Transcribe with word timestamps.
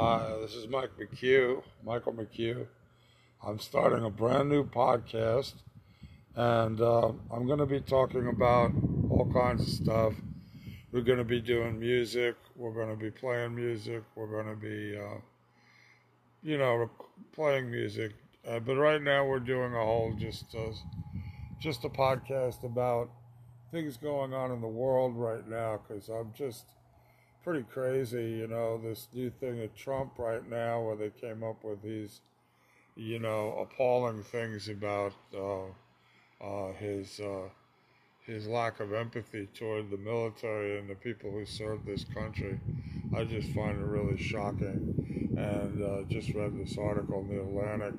Hi, 0.00 0.36
this 0.40 0.54
is 0.54 0.68
Mike 0.68 0.90
McHugh, 0.96 1.60
Michael 1.84 2.12
McHugh. 2.12 2.68
I'm 3.44 3.58
starting 3.58 4.04
a 4.04 4.10
brand 4.10 4.48
new 4.48 4.62
podcast, 4.62 5.54
and 6.36 6.80
uh, 6.80 7.08
I'm 7.32 7.48
going 7.48 7.58
to 7.58 7.66
be 7.66 7.80
talking 7.80 8.28
about 8.28 8.70
all 9.10 9.28
kinds 9.32 9.62
of 9.62 9.68
stuff. 9.68 10.12
We're 10.92 11.00
going 11.00 11.18
to 11.18 11.24
be 11.24 11.40
doing 11.40 11.80
music. 11.80 12.36
We're 12.54 12.74
going 12.74 12.90
to 12.90 12.96
be 12.96 13.10
playing 13.10 13.56
music. 13.56 14.04
We're 14.14 14.28
going 14.28 14.46
to 14.46 14.54
be, 14.54 14.96
uh, 14.96 15.18
you 16.44 16.58
know, 16.58 16.88
playing 17.32 17.68
music. 17.68 18.12
Uh, 18.46 18.60
but 18.60 18.76
right 18.76 19.02
now, 19.02 19.26
we're 19.26 19.40
doing 19.40 19.74
a 19.74 19.84
whole 19.84 20.14
just 20.16 20.54
uh, 20.54 20.70
just 21.58 21.84
a 21.84 21.88
podcast 21.88 22.62
about 22.62 23.10
things 23.72 23.96
going 23.96 24.32
on 24.32 24.52
in 24.52 24.60
the 24.60 24.68
world 24.68 25.16
right 25.16 25.48
now 25.48 25.80
because 25.88 26.08
I'm 26.08 26.32
just 26.34 26.66
pretty 27.48 27.64
crazy, 27.72 28.32
you 28.40 28.46
know, 28.46 28.76
this 28.76 29.08
new 29.14 29.30
thing 29.30 29.62
of 29.62 29.74
Trump 29.74 30.12
right 30.18 30.46
now 30.50 30.82
where 30.82 30.96
they 30.96 31.08
came 31.08 31.42
up 31.42 31.64
with 31.64 31.80
these, 31.80 32.20
you 32.94 33.18
know, 33.18 33.56
appalling 33.58 34.22
things 34.22 34.68
about 34.68 35.14
uh, 35.34 35.64
uh, 36.44 36.74
his 36.74 37.18
uh, 37.20 37.48
his 38.26 38.46
lack 38.46 38.80
of 38.80 38.92
empathy 38.92 39.48
toward 39.54 39.88
the 39.88 39.96
military 39.96 40.78
and 40.78 40.90
the 40.90 40.94
people 40.94 41.30
who 41.30 41.46
serve 41.46 41.86
this 41.86 42.04
country. 42.12 42.60
I 43.16 43.24
just 43.24 43.48
find 43.52 43.80
it 43.80 43.86
really 43.86 44.18
shocking. 44.18 45.32
And 45.38 45.82
uh, 45.82 46.02
just 46.10 46.34
read 46.34 46.52
this 46.54 46.76
article 46.76 47.20
in 47.20 47.28
the 47.28 47.40
Atlantic 47.40 47.94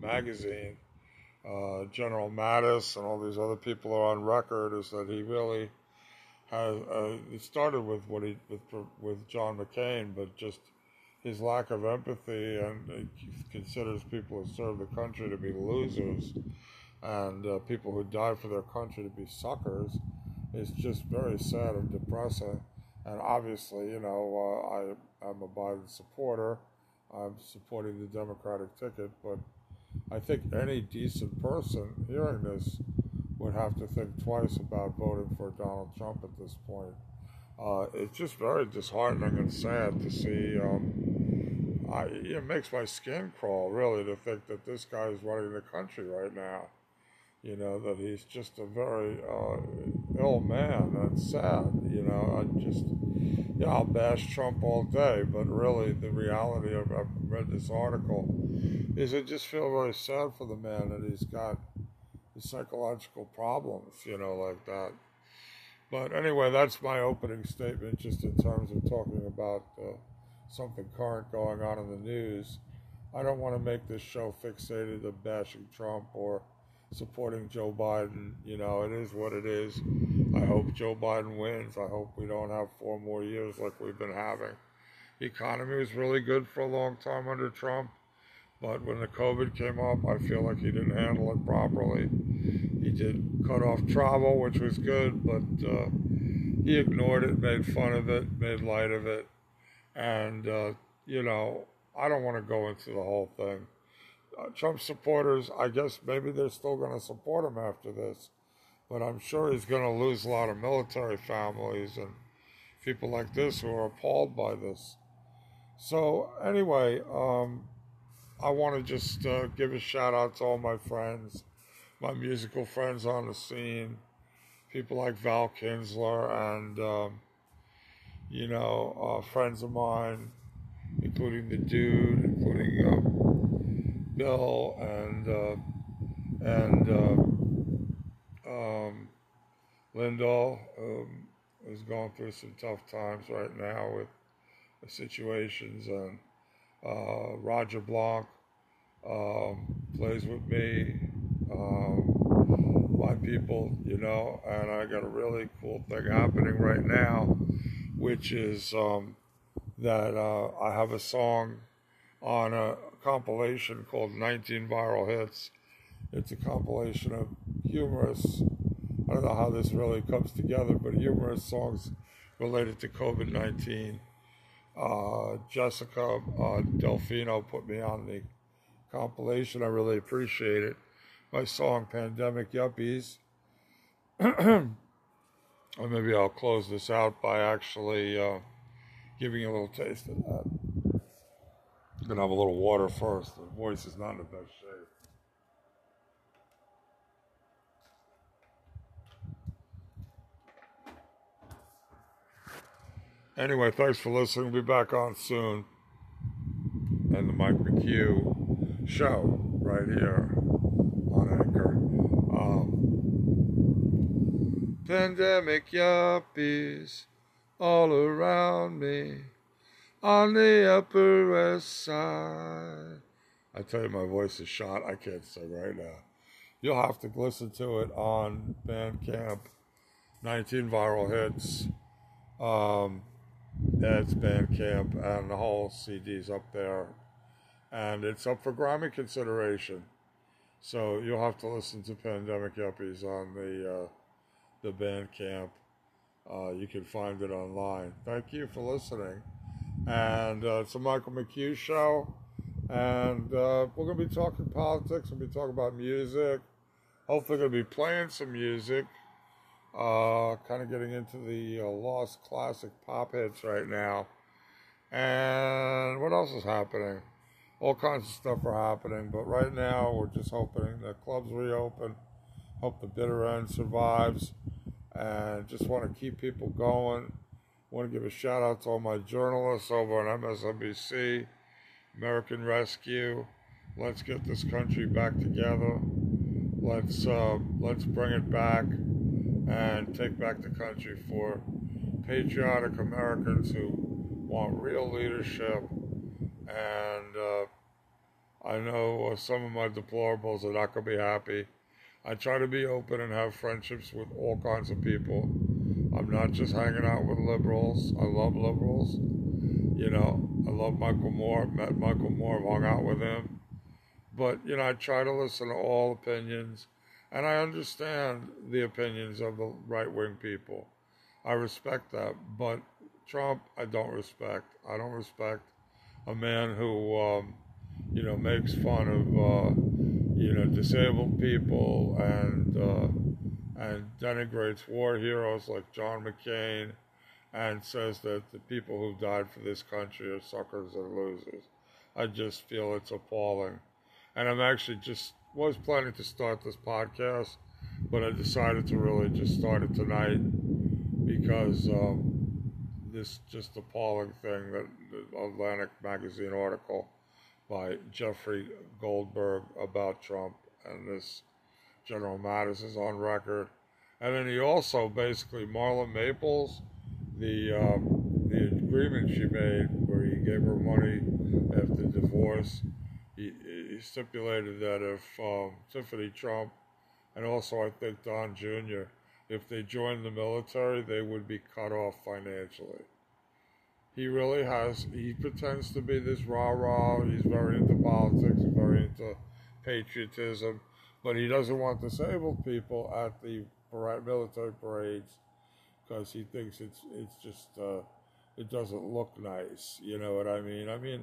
magazine. 0.00 0.78
Uh, 1.46 1.84
General 1.92 2.30
Mattis 2.30 2.96
and 2.96 3.04
all 3.04 3.20
these 3.20 3.36
other 3.36 3.56
people 3.56 3.92
are 3.92 4.12
on 4.12 4.24
record 4.24 4.72
is 4.72 4.88
that 4.88 5.06
he 5.06 5.22
really 5.22 5.68
has, 6.50 6.76
uh, 6.76 7.16
it 7.32 7.42
started 7.42 7.80
with 7.80 8.02
what 8.08 8.22
he 8.22 8.36
with 8.48 8.60
with 9.00 9.28
John 9.28 9.58
McCain, 9.58 10.14
but 10.14 10.36
just 10.36 10.60
his 11.22 11.40
lack 11.40 11.70
of 11.70 11.84
empathy 11.84 12.58
and 12.58 13.08
considers 13.50 14.02
people 14.04 14.44
who 14.44 14.54
serve 14.54 14.78
the 14.78 14.86
country 14.94 15.28
to 15.28 15.36
be 15.36 15.52
losers 15.52 16.32
and 17.02 17.44
uh, 17.46 17.58
people 17.60 17.92
who 17.92 18.04
die 18.04 18.34
for 18.34 18.48
their 18.48 18.62
country 18.62 19.02
to 19.02 19.10
be 19.10 19.26
suckers 19.26 19.90
is 20.54 20.70
just 20.70 21.02
very 21.04 21.38
sad 21.38 21.74
and 21.74 21.90
depressing. 21.90 22.60
And 23.04 23.20
obviously, 23.20 23.90
you 23.90 24.00
know, 24.00 24.62
uh, 24.64 24.74
I 24.74 25.28
I'm 25.28 25.42
a 25.42 25.48
Biden 25.48 25.88
supporter. 25.88 26.58
I'm 27.12 27.34
supporting 27.40 28.00
the 28.00 28.06
Democratic 28.06 28.76
ticket, 28.78 29.10
but 29.22 29.38
I 30.10 30.18
think 30.18 30.42
any 30.52 30.80
decent 30.80 31.40
person 31.42 32.06
hearing 32.08 32.42
this 32.42 32.78
would 33.38 33.54
have 33.54 33.74
to 33.76 33.86
think 33.86 34.22
twice 34.22 34.56
about 34.56 34.94
voting 34.98 35.34
for 35.36 35.50
Donald 35.50 35.90
Trump 35.96 36.20
at 36.24 36.38
this 36.38 36.56
point. 36.66 36.94
Uh, 37.58 37.86
it's 37.94 38.16
just 38.16 38.38
very 38.38 38.66
disheartening 38.66 39.38
and 39.38 39.52
sad 39.52 40.00
to 40.02 40.10
see. 40.10 40.58
Um, 40.58 41.86
I, 41.92 42.04
it 42.04 42.44
makes 42.44 42.72
my 42.72 42.84
skin 42.84 43.32
crawl, 43.38 43.70
really, 43.70 44.04
to 44.04 44.16
think 44.16 44.46
that 44.48 44.66
this 44.66 44.84
guy 44.84 45.06
is 45.08 45.22
running 45.22 45.52
the 45.52 45.60
country 45.60 46.04
right 46.04 46.34
now. 46.34 46.66
You 47.42 47.56
know, 47.56 47.78
that 47.78 47.96
he's 47.96 48.24
just 48.24 48.58
a 48.58 48.66
very 48.66 49.18
uh, 49.22 49.58
ill 50.18 50.40
man. 50.40 50.96
That's 51.00 51.30
sad. 51.30 51.70
You 51.88 52.02
know, 52.02 52.40
I 52.40 52.60
just, 52.60 52.84
yeah, 53.56 53.68
I'll 53.68 53.84
bash 53.84 54.34
Trump 54.34 54.64
all 54.64 54.82
day, 54.82 55.22
but 55.22 55.46
really, 55.46 55.92
the 55.92 56.10
reality 56.10 56.74
of 56.74 56.90
I've 56.90 57.06
read 57.28 57.48
this 57.48 57.70
article 57.70 58.26
is 58.96 59.14
I 59.14 59.20
just 59.20 59.46
feel 59.46 59.70
very 59.70 59.94
sad 59.94 60.32
for 60.36 60.46
the 60.46 60.56
man 60.56 60.88
that 60.88 61.08
he's 61.08 61.24
got 61.24 61.58
psychological 62.40 63.26
problems, 63.34 63.94
you 64.04 64.18
know, 64.18 64.34
like 64.34 64.64
that. 64.66 64.92
But 65.90 66.14
anyway, 66.14 66.50
that's 66.50 66.82
my 66.82 67.00
opening 67.00 67.44
statement, 67.44 67.98
just 67.98 68.24
in 68.24 68.36
terms 68.36 68.70
of 68.72 68.88
talking 68.88 69.22
about 69.26 69.64
uh, 69.78 69.92
something 70.48 70.84
current 70.96 71.30
going 71.30 71.62
on 71.62 71.78
in 71.78 71.90
the 71.90 71.96
news. 71.96 72.58
I 73.14 73.22
don't 73.22 73.38
want 73.38 73.54
to 73.54 73.62
make 73.62 73.86
this 73.88 74.02
show 74.02 74.34
fixated 74.44 75.04
on 75.04 75.14
bashing 75.22 75.66
Trump 75.74 76.06
or 76.12 76.42
supporting 76.92 77.48
Joe 77.48 77.74
Biden. 77.76 78.32
You 78.44 78.58
know, 78.58 78.82
it 78.82 78.92
is 78.92 79.12
what 79.12 79.32
it 79.32 79.46
is. 79.46 79.80
I 80.34 80.44
hope 80.44 80.74
Joe 80.74 80.94
Biden 80.94 81.38
wins. 81.38 81.76
I 81.76 81.86
hope 81.88 82.12
we 82.16 82.26
don't 82.26 82.50
have 82.50 82.68
four 82.78 82.98
more 83.00 83.22
years 83.22 83.58
like 83.58 83.80
we've 83.80 83.98
been 83.98 84.12
having. 84.12 84.56
The 85.18 85.26
economy 85.26 85.76
was 85.76 85.94
really 85.94 86.20
good 86.20 86.46
for 86.46 86.60
a 86.60 86.66
long 86.66 86.96
time 86.96 87.28
under 87.28 87.48
Trump. 87.48 87.90
But 88.66 88.84
when 88.84 88.98
the 88.98 89.06
COVID 89.06 89.56
came 89.56 89.78
up, 89.78 90.04
I 90.04 90.18
feel 90.18 90.42
like 90.42 90.58
he 90.58 90.72
didn't 90.72 90.96
handle 90.96 91.30
it 91.30 91.46
properly. 91.46 92.08
He 92.82 92.90
did 92.90 93.44
cut 93.46 93.62
off 93.62 93.86
travel, 93.86 94.40
which 94.40 94.58
was 94.58 94.76
good, 94.76 95.24
but 95.24 95.64
uh, 95.64 95.86
he 96.64 96.76
ignored 96.76 97.22
it, 97.22 97.38
made 97.38 97.64
fun 97.64 97.92
of 97.92 98.08
it, 98.08 98.24
made 98.40 98.62
light 98.62 98.90
of 98.90 99.06
it. 99.06 99.28
And, 99.94 100.48
uh, 100.48 100.72
you 101.06 101.22
know, 101.22 101.66
I 101.96 102.08
don't 102.08 102.24
want 102.24 102.38
to 102.38 102.42
go 102.42 102.68
into 102.68 102.90
the 102.90 102.96
whole 102.96 103.30
thing. 103.36 103.68
Uh, 104.36 104.46
Trump 104.52 104.80
supporters, 104.80 105.48
I 105.56 105.68
guess 105.68 106.00
maybe 106.04 106.32
they're 106.32 106.50
still 106.50 106.76
going 106.76 106.98
to 106.98 107.04
support 107.04 107.44
him 107.44 107.58
after 107.58 107.92
this, 107.92 108.30
but 108.90 109.00
I'm 109.00 109.20
sure 109.20 109.52
he's 109.52 109.64
going 109.64 109.84
to 109.84 110.04
lose 110.04 110.24
a 110.24 110.28
lot 110.28 110.48
of 110.48 110.56
military 110.56 111.16
families 111.16 111.96
and 111.96 112.08
people 112.84 113.10
like 113.10 113.32
this 113.32 113.60
who 113.60 113.68
are 113.68 113.86
appalled 113.86 114.34
by 114.34 114.56
this. 114.56 114.96
So, 115.78 116.30
anyway, 116.44 117.00
um, 117.12 117.68
I 118.42 118.50
want 118.50 118.76
to 118.76 118.82
just 118.82 119.24
uh, 119.24 119.46
give 119.48 119.72
a 119.72 119.78
shout 119.78 120.12
out 120.12 120.36
to 120.36 120.44
all 120.44 120.58
my 120.58 120.76
friends, 120.76 121.44
my 122.00 122.12
musical 122.12 122.66
friends 122.66 123.06
on 123.06 123.26
the 123.26 123.34
scene, 123.34 123.96
people 124.70 124.98
like 124.98 125.16
Val 125.16 125.50
Kinsler 125.58 126.30
and, 126.54 126.78
um, 126.78 127.20
you 128.28 128.46
know, 128.46 129.18
uh, 129.18 129.26
friends 129.32 129.62
of 129.62 129.72
mine, 129.72 130.30
including 131.02 131.48
the 131.48 131.56
dude, 131.56 132.24
including 132.24 132.86
uh, 132.86 133.08
Bill 134.16 134.76
and 134.80 135.28
uh, 135.28 135.56
and 136.44 136.90
uh, 136.90 138.50
um, 138.50 139.08
Lindahl, 139.94 140.58
um, 140.78 141.26
is 141.66 141.80
going 141.82 142.12
through 142.16 142.32
some 142.32 142.54
tough 142.60 142.80
times 142.90 143.24
right 143.30 143.56
now 143.58 143.90
with 143.96 144.08
situations 144.88 145.86
and 145.88 146.18
uh, 146.86 147.36
Roger 147.38 147.80
Blanc 147.80 148.26
um, 149.08 149.74
plays 149.96 150.24
with 150.24 150.46
me, 150.46 150.94
um, 151.52 152.96
my 152.98 153.14
people, 153.14 153.76
you 153.84 153.98
know, 153.98 154.40
and 154.46 154.70
I 154.70 154.84
got 154.86 155.04
a 155.04 155.08
really 155.08 155.48
cool 155.60 155.84
thing 155.88 156.06
happening 156.06 156.58
right 156.58 156.84
now, 156.84 157.36
which 157.96 158.32
is 158.32 158.72
um, 158.74 159.16
that 159.78 160.14
uh, 160.16 160.50
I 160.60 160.74
have 160.74 160.92
a 160.92 160.98
song 160.98 161.58
on 162.22 162.52
a 162.52 162.76
compilation 163.02 163.86
called 163.90 164.12
19 164.12 164.68
Viral 164.68 165.08
Hits. 165.08 165.50
It's 166.12 166.32
a 166.32 166.36
compilation 166.36 167.12
of 167.12 167.28
humorous, 167.68 168.42
I 169.08 169.14
don't 169.14 169.24
know 169.24 169.34
how 169.34 169.50
this 169.50 169.72
really 169.72 170.02
comes 170.02 170.32
together, 170.32 170.74
but 170.74 170.94
humorous 170.94 171.44
songs 171.44 171.90
related 172.38 172.78
to 172.80 172.88
COVID 172.88 173.30
19. 173.30 174.00
Uh, 174.76 175.38
Jessica 175.50 176.02
uh, 176.02 176.60
Delfino 176.76 177.46
put 177.48 177.66
me 177.66 177.80
on 177.80 178.06
the 178.06 178.22
compilation. 178.92 179.62
I 179.62 179.66
really 179.66 179.96
appreciate 179.96 180.62
it. 180.62 180.76
My 181.32 181.44
song 181.44 181.86
Pandemic 181.90 182.52
Yuppies. 182.52 183.16
or 184.20 185.88
maybe 185.88 186.14
I'll 186.14 186.28
close 186.28 186.68
this 186.68 186.90
out 186.90 187.20
by 187.22 187.40
actually 187.40 188.18
uh, 188.18 188.38
giving 189.18 189.40
you 189.40 189.50
a 189.50 189.52
little 189.52 189.68
taste 189.68 190.08
of 190.08 190.16
that. 190.16 191.00
I'm 192.08 192.14
to 192.14 192.22
have 192.22 192.30
a 192.30 192.34
little 192.34 192.58
water 192.58 192.88
first. 192.88 193.36
The 193.36 193.42
voice 193.56 193.86
is 193.86 193.96
not 193.96 194.12
in 194.12 194.18
the 194.18 194.24
best 194.24 194.50
shape. 194.60 194.75
Anyway, 203.38 203.70
thanks 203.70 203.98
for 203.98 204.08
listening. 204.10 204.50
We'll 204.50 204.62
be 204.62 204.66
back 204.66 204.94
on 204.94 205.14
soon. 205.14 205.66
And 207.14 207.28
the 207.28 207.34
Mike 207.34 207.56
McHugh 207.56 208.88
show 208.88 209.38
right 209.60 209.84
here 209.86 210.34
on 211.12 211.28
Anchor. 211.38 211.76
Um, 212.34 212.78
pandemic 214.88 215.70
yuppies 215.70 217.04
all 217.60 217.92
around 217.92 218.80
me 218.80 219.16
on 220.02 220.32
the 220.32 220.72
Upper 220.72 221.30
West 221.30 221.84
Side. 221.84 223.02
I 223.54 223.60
tell 223.62 223.82
you, 223.82 223.90
my 223.90 224.06
voice 224.06 224.40
is 224.40 224.48
shot. 224.48 224.82
I 224.86 224.94
can't 224.94 225.22
sing 225.22 225.52
right 225.52 225.76
now. 225.76 225.96
You'll 226.62 226.80
have 226.80 226.98
to 227.00 227.10
listen 227.14 227.50
to 227.50 227.80
it 227.80 227.90
on 227.92 228.54
Bandcamp. 228.66 229.40
19 230.22 230.70
viral 230.70 231.10
hits. 231.10 231.68
Um, 232.40 233.02
it's 233.80 234.14
Bandcamp, 234.14 234.94
and 235.04 235.30
the 235.30 235.36
whole 235.36 235.70
CD's 235.70 236.30
up 236.30 236.52
there, 236.52 236.86
and 237.72 238.04
it's 238.04 238.26
up 238.26 238.42
for 238.42 238.52
Grammy 238.52 238.92
consideration. 238.92 239.82
So 240.60 240.98
you'll 240.98 241.22
have 241.22 241.38
to 241.38 241.48
listen 241.48 241.82
to 241.84 241.94
Pandemic 241.94 242.56
Yuppies 242.56 243.04
on 243.04 243.34
the 243.34 243.72
uh, 243.72 243.88
the 244.62 244.72
Bandcamp. 244.72 245.50
Uh, 246.28 246.52
you 246.52 246.66
can 246.66 246.84
find 246.84 247.22
it 247.22 247.30
online. 247.30 247.92
Thank 248.04 248.32
you 248.32 248.48
for 248.52 248.60
listening, 248.60 249.22
and 249.86 250.44
uh, 250.44 250.60
it's 250.60 250.74
a 250.74 250.78
Michael 250.78 251.12
McHugh 251.12 251.56
show. 251.56 252.12
And 252.68 253.32
uh, 253.32 253.68
we're 253.76 253.84
going 253.84 253.98
to 253.98 254.08
be 254.08 254.14
talking 254.14 254.46
politics, 254.46 255.10
we'll 255.10 255.20
be 255.20 255.32
talking 255.32 255.50
about 255.50 255.76
music. 255.76 256.40
Hopefully, 257.06 257.38
going 257.38 257.52
to 257.52 257.56
be 257.56 257.62
playing 257.62 258.08
some 258.08 258.32
music. 258.32 258.86
Uh, 259.76 260.36
kind 260.48 260.62
of 260.62 260.70
getting 260.70 260.92
into 260.92 261.18
the 261.18 261.60
uh, 261.60 261.68
lost 261.68 262.22
classic 262.22 262.70
pop 262.86 263.12
hits 263.12 263.44
right 263.44 263.68
now. 263.68 264.06
And 264.90 266.00
what 266.00 266.12
else 266.12 266.30
is 266.30 266.44
happening? 266.44 267.02
All 267.60 267.74
kinds 267.74 268.04
of 268.04 268.10
stuff 268.10 268.38
are 268.46 268.70
happening, 268.70 269.10
but 269.12 269.26
right 269.26 269.52
now 269.52 269.92
we're 269.92 270.06
just 270.06 270.30
hoping 270.30 270.80
the 270.80 270.94
clubs 271.04 271.30
reopen. 271.30 271.94
Hope 272.62 272.80
the 272.80 272.86
bitter 272.86 273.26
end 273.26 273.50
survives, 273.50 274.32
and 274.94 275.46
just 275.46 275.66
want 275.66 275.84
to 275.84 276.00
keep 276.00 276.18
people 276.18 276.48
going. 276.48 277.12
Want 277.70 277.92
to 277.92 277.98
give 277.98 278.06
a 278.06 278.10
shout 278.10 278.42
out 278.42 278.62
to 278.62 278.70
all 278.70 278.80
my 278.80 278.96
journalists 278.96 279.70
over 279.70 280.08
on 280.08 280.20
MSNBC, 280.22 281.26
American 281.98 282.44
Rescue. 282.44 283.26
Let's 283.76 284.00
get 284.00 284.24
this 284.24 284.42
country 284.42 284.86
back 284.86 285.18
together. 285.18 285.80
Let's 286.58 287.06
uh, 287.06 287.38
let's 287.60 287.84
bring 287.84 288.12
it 288.12 288.30
back 288.30 288.64
and 289.48 289.94
take 289.94 290.18
back 290.18 290.42
the 290.42 290.50
country 290.50 290.96
for 291.08 291.40
patriotic 292.06 292.78
Americans 292.78 293.50
who 293.52 293.70
want 294.28 294.60
real 294.60 294.92
leadership. 294.92 295.62
And 296.48 297.16
uh, 297.16 297.46
I 298.46 298.58
know 298.58 299.10
uh, 299.12 299.16
some 299.16 299.44
of 299.44 299.52
my 299.52 299.68
deplorables 299.68 300.44
are 300.44 300.52
not 300.52 300.74
going 300.74 300.84
to 300.84 300.90
be 300.92 300.96
happy. 300.96 301.46
I 302.04 302.14
try 302.14 302.38
to 302.38 302.46
be 302.46 302.64
open 302.64 303.00
and 303.00 303.12
have 303.12 303.34
friendships 303.34 303.92
with 303.92 304.08
all 304.16 304.40
kinds 304.42 304.70
of 304.70 304.80
people. 304.80 305.22
I'm 305.96 306.08
not 306.10 306.32
just 306.32 306.54
hanging 306.54 306.84
out 306.84 307.04
with 307.04 307.18
liberals. 307.18 307.92
I 307.98 308.04
love 308.04 308.36
liberals. 308.36 308.94
You 308.94 309.90
know, 309.90 310.28
I 310.46 310.50
love 310.50 310.78
Michael 310.78 311.10
Moore. 311.10 311.46
Met 311.46 311.76
Michael 311.76 312.10
Moore, 312.10 312.40
hung 312.48 312.64
out 312.64 312.84
with 312.84 313.00
him. 313.00 313.40
But, 314.16 314.38
you 314.46 314.56
know, 314.56 314.68
I 314.68 314.72
try 314.74 315.04
to 315.04 315.12
listen 315.12 315.48
to 315.48 315.54
all 315.54 315.92
opinions. 315.92 316.68
And 317.12 317.24
I 317.24 317.36
understand 317.36 318.28
the 318.50 318.62
opinions 318.62 319.20
of 319.20 319.36
the 319.36 319.52
right 319.66 319.90
wing 319.90 320.16
people. 320.20 320.66
I 321.24 321.32
respect 321.32 321.92
that. 321.92 322.14
But 322.38 322.60
Trump, 323.08 323.42
I 323.56 323.64
don't 323.64 323.90
respect. 323.90 324.46
I 324.68 324.76
don't 324.76 324.92
respect 324.92 325.42
a 326.06 326.14
man 326.14 326.54
who, 326.54 326.98
um, 327.00 327.34
you 327.92 328.02
know, 328.02 328.16
makes 328.16 328.54
fun 328.54 328.88
of, 328.88 329.06
uh, 329.08 329.50
you 330.16 330.32
know, 330.32 330.44
disabled 330.44 331.20
people 331.20 331.96
and 332.00 332.56
uh, 332.56 333.62
and 333.62 333.90
denigrates 334.00 334.68
war 334.68 334.96
heroes 334.96 335.48
like 335.48 335.72
John 335.72 336.04
McCain, 336.04 336.72
and 337.32 337.64
says 337.64 338.00
that 338.00 338.22
the 338.32 338.38
people 338.40 338.78
who 338.78 338.94
died 339.04 339.26
for 339.30 339.40
this 339.40 339.62
country 339.62 340.10
are 340.10 340.20
suckers 340.20 340.74
and 340.74 340.94
losers. 340.94 341.44
I 341.96 342.06
just 342.06 342.42
feel 342.48 342.74
it's 342.74 342.90
appalling, 342.90 343.58
and 344.14 344.28
I'm 344.28 344.40
actually 344.40 344.78
just 344.82 345.14
was 345.36 345.56
planning 345.56 345.92
to 345.92 346.02
start 346.02 346.42
this 346.42 346.56
podcast, 346.56 347.36
but 347.90 348.02
I 348.02 348.10
decided 348.10 348.66
to 348.68 348.78
really 348.78 349.10
just 349.10 349.38
start 349.38 349.62
it 349.62 349.74
tonight 349.74 350.18
because. 351.06 351.68
Um, 351.68 352.16
this 352.96 353.20
just 353.30 353.56
appalling 353.58 354.10
thing 354.22 354.50
that 354.52 354.66
the 354.90 355.18
Atlantic 355.18 355.68
magazine 355.84 356.32
article 356.32 356.88
by 357.48 357.76
Jeffrey 357.92 358.48
Goldberg 358.80 359.42
about 359.62 360.02
Trump 360.02 360.34
and 360.64 360.88
this 360.88 361.22
General 361.84 362.18
Mattis 362.18 362.64
is 362.64 362.78
on 362.78 362.96
record. 362.96 363.48
And 364.00 364.14
then 364.14 364.26
he 364.26 364.40
also 364.40 364.88
basically 364.88 365.46
Marla 365.46 365.92
Maples, 365.92 366.62
the 367.18 367.52
um, 367.52 368.28
the 368.28 368.46
agreement 368.46 369.10
she 369.10 369.24
made 369.24 369.68
where 369.86 370.04
he 370.04 370.16
gave 370.16 370.42
her 370.42 370.56
money 370.56 371.00
after 371.52 372.00
divorce, 372.00 372.62
he, 373.76 373.82
stipulated 373.82 374.60
that 374.60 374.82
if 374.82 375.02
um, 375.20 375.52
Tiffany 375.72 376.10
Trump 376.10 376.52
and 377.14 377.24
also 377.24 377.62
I 377.62 377.70
think 377.70 378.02
Don 378.02 378.34
Jr 378.34 378.84
if 379.28 379.48
they 379.48 379.62
joined 379.62 380.04
the 380.04 380.10
military, 380.10 380.82
they 380.82 381.02
would 381.02 381.26
be 381.26 381.40
cut 381.54 381.72
off 381.72 381.94
financially. 382.04 382.84
He 383.94 384.06
really 384.06 384.44
has, 384.44 384.86
he 384.92 385.14
pretends 385.14 385.72
to 385.72 385.80
be 385.80 385.98
this 385.98 386.22
rah 386.24 386.50
rah, 386.50 387.02
he's 387.02 387.22
very 387.22 387.56
into 387.56 387.74
politics, 387.82 388.42
very 388.54 388.84
into 388.84 389.14
patriotism, 389.64 390.60
but 391.02 391.16
he 391.16 391.26
doesn't 391.26 391.58
want 391.58 391.80
disabled 391.80 392.44
people 392.44 392.92
at 392.94 393.20
the 393.22 393.44
military 393.72 394.52
parades 394.60 395.16
because 395.88 396.12
he 396.12 396.24
thinks 396.24 396.60
it's, 396.60 396.80
it's 396.94 397.14
just, 397.22 397.48
uh, 397.58 397.80
it 398.36 398.50
doesn't 398.50 398.84
look 398.84 399.10
nice. 399.18 399.80
You 399.82 399.98
know 399.98 400.14
what 400.14 400.28
I 400.28 400.40
mean? 400.40 400.68
I 400.68 400.76
mean, 400.76 401.02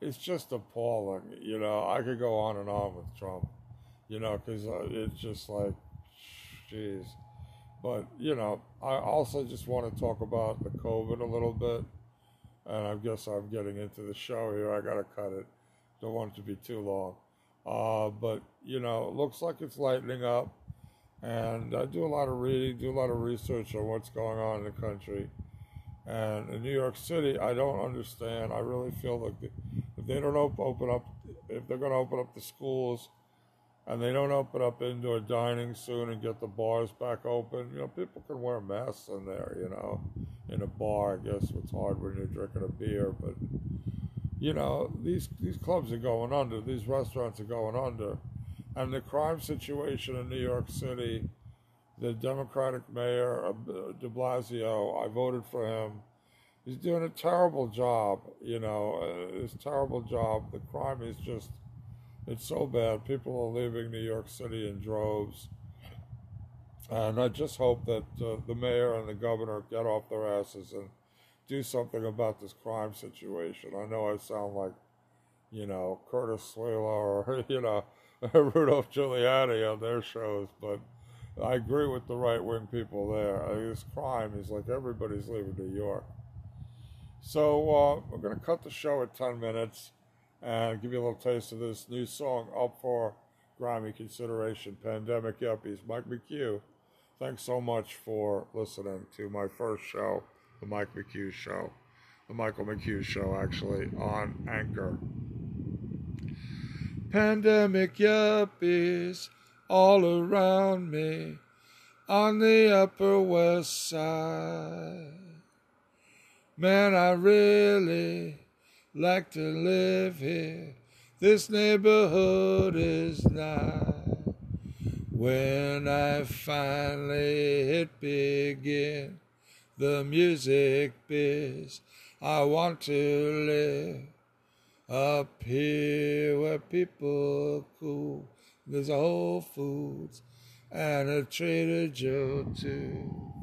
it's 0.00 0.18
just 0.18 0.52
appalling. 0.52 1.22
You 1.40 1.58
know, 1.58 1.88
I 1.88 2.02
could 2.02 2.18
go 2.18 2.34
on 2.34 2.56
and 2.56 2.68
on 2.68 2.94
with 2.96 3.06
Trump, 3.18 3.48
you 4.08 4.20
know, 4.20 4.40
because 4.44 4.66
uh, 4.66 4.86
it's 4.90 5.18
just 5.20 5.48
like, 5.48 5.74
jeez. 6.72 7.04
But, 7.82 8.06
you 8.18 8.34
know, 8.34 8.62
I 8.82 8.94
also 8.94 9.44
just 9.44 9.68
want 9.68 9.92
to 9.92 10.00
talk 10.00 10.20
about 10.22 10.62
the 10.64 10.70
COVID 10.70 11.20
a 11.20 11.24
little 11.24 11.52
bit. 11.52 11.84
And 12.66 12.86
I 12.86 12.94
guess 12.94 13.26
I'm 13.26 13.50
getting 13.50 13.76
into 13.76 14.00
the 14.02 14.14
show 14.14 14.52
here. 14.54 14.72
I 14.72 14.80
got 14.80 14.94
to 14.94 15.04
cut 15.14 15.32
it. 15.32 15.46
Don't 16.00 16.14
want 16.14 16.32
it 16.32 16.36
to 16.36 16.42
be 16.42 16.56
too 16.56 16.80
long. 16.80 17.14
Uh, 17.66 18.10
but, 18.10 18.42
you 18.64 18.80
know, 18.80 19.08
it 19.08 19.14
looks 19.14 19.42
like 19.42 19.60
it's 19.60 19.76
lightening 19.76 20.24
up. 20.24 20.54
And 21.22 21.74
I 21.74 21.84
do 21.86 22.04
a 22.04 22.08
lot 22.08 22.28
of 22.28 22.38
reading, 22.40 22.78
do 22.78 22.90
a 22.90 22.98
lot 22.98 23.10
of 23.10 23.20
research 23.20 23.74
on 23.74 23.84
what's 23.84 24.10
going 24.10 24.38
on 24.38 24.58
in 24.58 24.64
the 24.64 24.70
country. 24.70 25.28
And 26.06 26.50
in 26.50 26.62
New 26.62 26.72
York 26.72 26.96
City, 26.96 27.38
I 27.38 27.54
don't 27.54 27.84
understand. 27.84 28.52
I 28.52 28.58
really 28.58 28.92
feel 29.02 29.18
like 29.18 29.50
if 30.04 30.08
they 30.08 30.20
don't 30.20 30.36
open 30.36 30.90
up, 30.90 31.06
if 31.48 31.66
they're 31.66 31.78
going 31.78 31.92
to 31.92 31.96
open 31.96 32.18
up 32.18 32.34
the 32.34 32.40
schools, 32.40 33.08
and 33.86 34.00
they 34.00 34.12
don't 34.12 34.32
open 34.32 34.62
up 34.62 34.82
indoor 34.82 35.20
dining 35.20 35.74
soon 35.74 36.10
and 36.10 36.22
get 36.22 36.40
the 36.40 36.46
bars 36.46 36.90
back 36.92 37.24
open, 37.26 37.70
you 37.72 37.80
know, 37.80 37.88
people 37.88 38.22
can 38.26 38.40
wear 38.40 38.60
masks 38.60 39.08
in 39.08 39.26
there, 39.26 39.56
you 39.58 39.68
know, 39.68 40.00
in 40.48 40.62
a 40.62 40.66
bar. 40.66 41.14
I 41.14 41.28
guess 41.28 41.50
it's 41.50 41.70
hard 41.70 42.00
when 42.00 42.16
you're 42.16 42.26
drinking 42.26 42.62
a 42.64 42.72
beer, 42.72 43.14
but 43.20 43.34
you 44.40 44.52
know, 44.52 44.92
these 45.02 45.28
these 45.40 45.56
clubs 45.56 45.92
are 45.92 45.98
going 45.98 46.32
under, 46.32 46.60
these 46.60 46.86
restaurants 46.86 47.40
are 47.40 47.44
going 47.44 47.76
under, 47.76 48.18
and 48.76 48.92
the 48.92 49.00
crime 49.00 49.40
situation 49.40 50.16
in 50.16 50.28
New 50.28 50.40
York 50.40 50.68
City, 50.68 51.28
the 51.98 52.12
Democratic 52.12 52.82
mayor 52.92 53.46
uh, 53.46 53.52
De 54.00 54.08
Blasio, 54.08 55.04
I 55.04 55.08
voted 55.08 55.44
for 55.50 55.66
him. 55.66 55.92
He's 56.64 56.78
doing 56.78 57.02
a 57.02 57.10
terrible 57.10 57.66
job, 57.68 58.20
you 58.40 58.58
know, 58.58 58.94
uh, 59.02 59.40
his 59.40 59.54
terrible 59.62 60.00
job. 60.00 60.50
The 60.50 60.60
crime 60.60 61.02
is 61.02 61.16
just 61.16 61.50
it's 62.26 62.46
so 62.46 62.66
bad. 62.66 63.04
People 63.04 63.38
are 63.38 63.62
leaving 63.62 63.90
New 63.90 64.00
York 64.00 64.28
City 64.28 64.68
in 64.68 64.80
droves. 64.80 65.48
And 66.90 67.20
I 67.20 67.28
just 67.28 67.56
hope 67.56 67.84
that 67.86 68.04
uh, 68.24 68.36
the 68.46 68.54
mayor 68.54 68.94
and 68.94 69.08
the 69.08 69.14
governor 69.14 69.62
get 69.70 69.86
off 69.86 70.08
their 70.08 70.26
asses 70.26 70.72
and 70.72 70.88
do 71.48 71.62
something 71.62 72.04
about 72.06 72.40
this 72.40 72.54
crime 72.62 72.94
situation. 72.94 73.72
I 73.76 73.86
know 73.86 74.12
I 74.12 74.16
sound 74.16 74.54
like, 74.54 74.72
you 75.50 75.66
know, 75.66 76.00
Curtis 76.10 76.54
Sliwa 76.56 76.80
or, 76.80 77.44
you 77.48 77.60
know, 77.60 77.84
Rudolph 78.32 78.90
Giuliani 78.90 79.70
on 79.70 79.80
their 79.80 80.00
shows, 80.00 80.48
but 80.60 80.80
I 81.42 81.54
agree 81.54 81.88
with 81.88 82.06
the 82.06 82.16
right 82.16 82.42
wing 82.42 82.68
people 82.70 83.12
there. 83.12 83.44
I 83.44 83.54
mean, 83.54 83.68
this 83.70 83.84
crime 83.92 84.32
is 84.38 84.50
like 84.50 84.68
everybody's 84.68 85.28
leaving 85.28 85.54
New 85.58 85.76
York. 85.76 86.04
So 87.26 87.70
uh, 87.74 88.00
we're 88.10 88.18
going 88.18 88.38
to 88.38 88.44
cut 88.44 88.62
the 88.62 88.70
show 88.70 89.02
at 89.02 89.14
10 89.14 89.40
minutes 89.40 89.92
and 90.42 90.80
give 90.82 90.92
you 90.92 90.98
a 90.98 91.04
little 91.04 91.14
taste 91.18 91.52
of 91.52 91.58
this 91.58 91.88
new 91.88 92.04
song 92.04 92.48
up 92.54 92.76
for 92.82 93.14
Grammy 93.58 93.96
consideration, 93.96 94.76
Pandemic 94.84 95.40
Yuppies. 95.40 95.78
Mike 95.88 96.04
McHugh, 96.06 96.60
thanks 97.18 97.42
so 97.42 97.62
much 97.62 97.94
for 97.94 98.46
listening 98.52 99.06
to 99.16 99.30
my 99.30 99.48
first 99.48 99.84
show, 99.84 100.22
The 100.60 100.66
Mike 100.66 100.88
McHugh 100.94 101.32
Show, 101.32 101.72
The 102.28 102.34
Michael 102.34 102.66
McHugh 102.66 103.02
Show, 103.02 103.34
actually, 103.42 103.88
on 103.98 104.46
Anchor. 104.46 104.98
Pandemic 107.10 107.96
Yuppies 107.96 109.30
all 109.70 110.20
around 110.20 110.90
me 110.90 111.38
on 112.06 112.38
the 112.38 112.70
Upper 112.70 113.18
West 113.18 113.88
Side. 113.88 115.23
Man, 116.56 116.94
I 116.94 117.10
really 117.10 118.38
like 118.94 119.28
to 119.32 119.40
live 119.40 120.18
here. 120.18 120.76
This 121.18 121.50
neighborhood 121.50 122.76
is 122.76 123.24
nice. 123.24 123.82
When 125.10 125.88
I 125.88 126.22
finally 126.22 127.64
hit 127.64 128.00
begin 128.00 129.18
the 129.78 130.04
music 130.04 130.92
biz, 131.08 131.80
I 132.22 132.44
want 132.44 132.82
to 132.82 134.04
live 134.88 134.96
up 134.96 135.42
here 135.42 136.38
where 136.38 136.60
people 136.60 137.66
cool. 137.80 138.28
There's 138.64 138.90
a 138.90 138.94
Whole 138.94 139.40
Foods 139.40 140.22
and 140.70 141.08
a 141.08 141.24
Trader 141.24 141.88
Joe 141.88 142.46
too. 142.56 143.33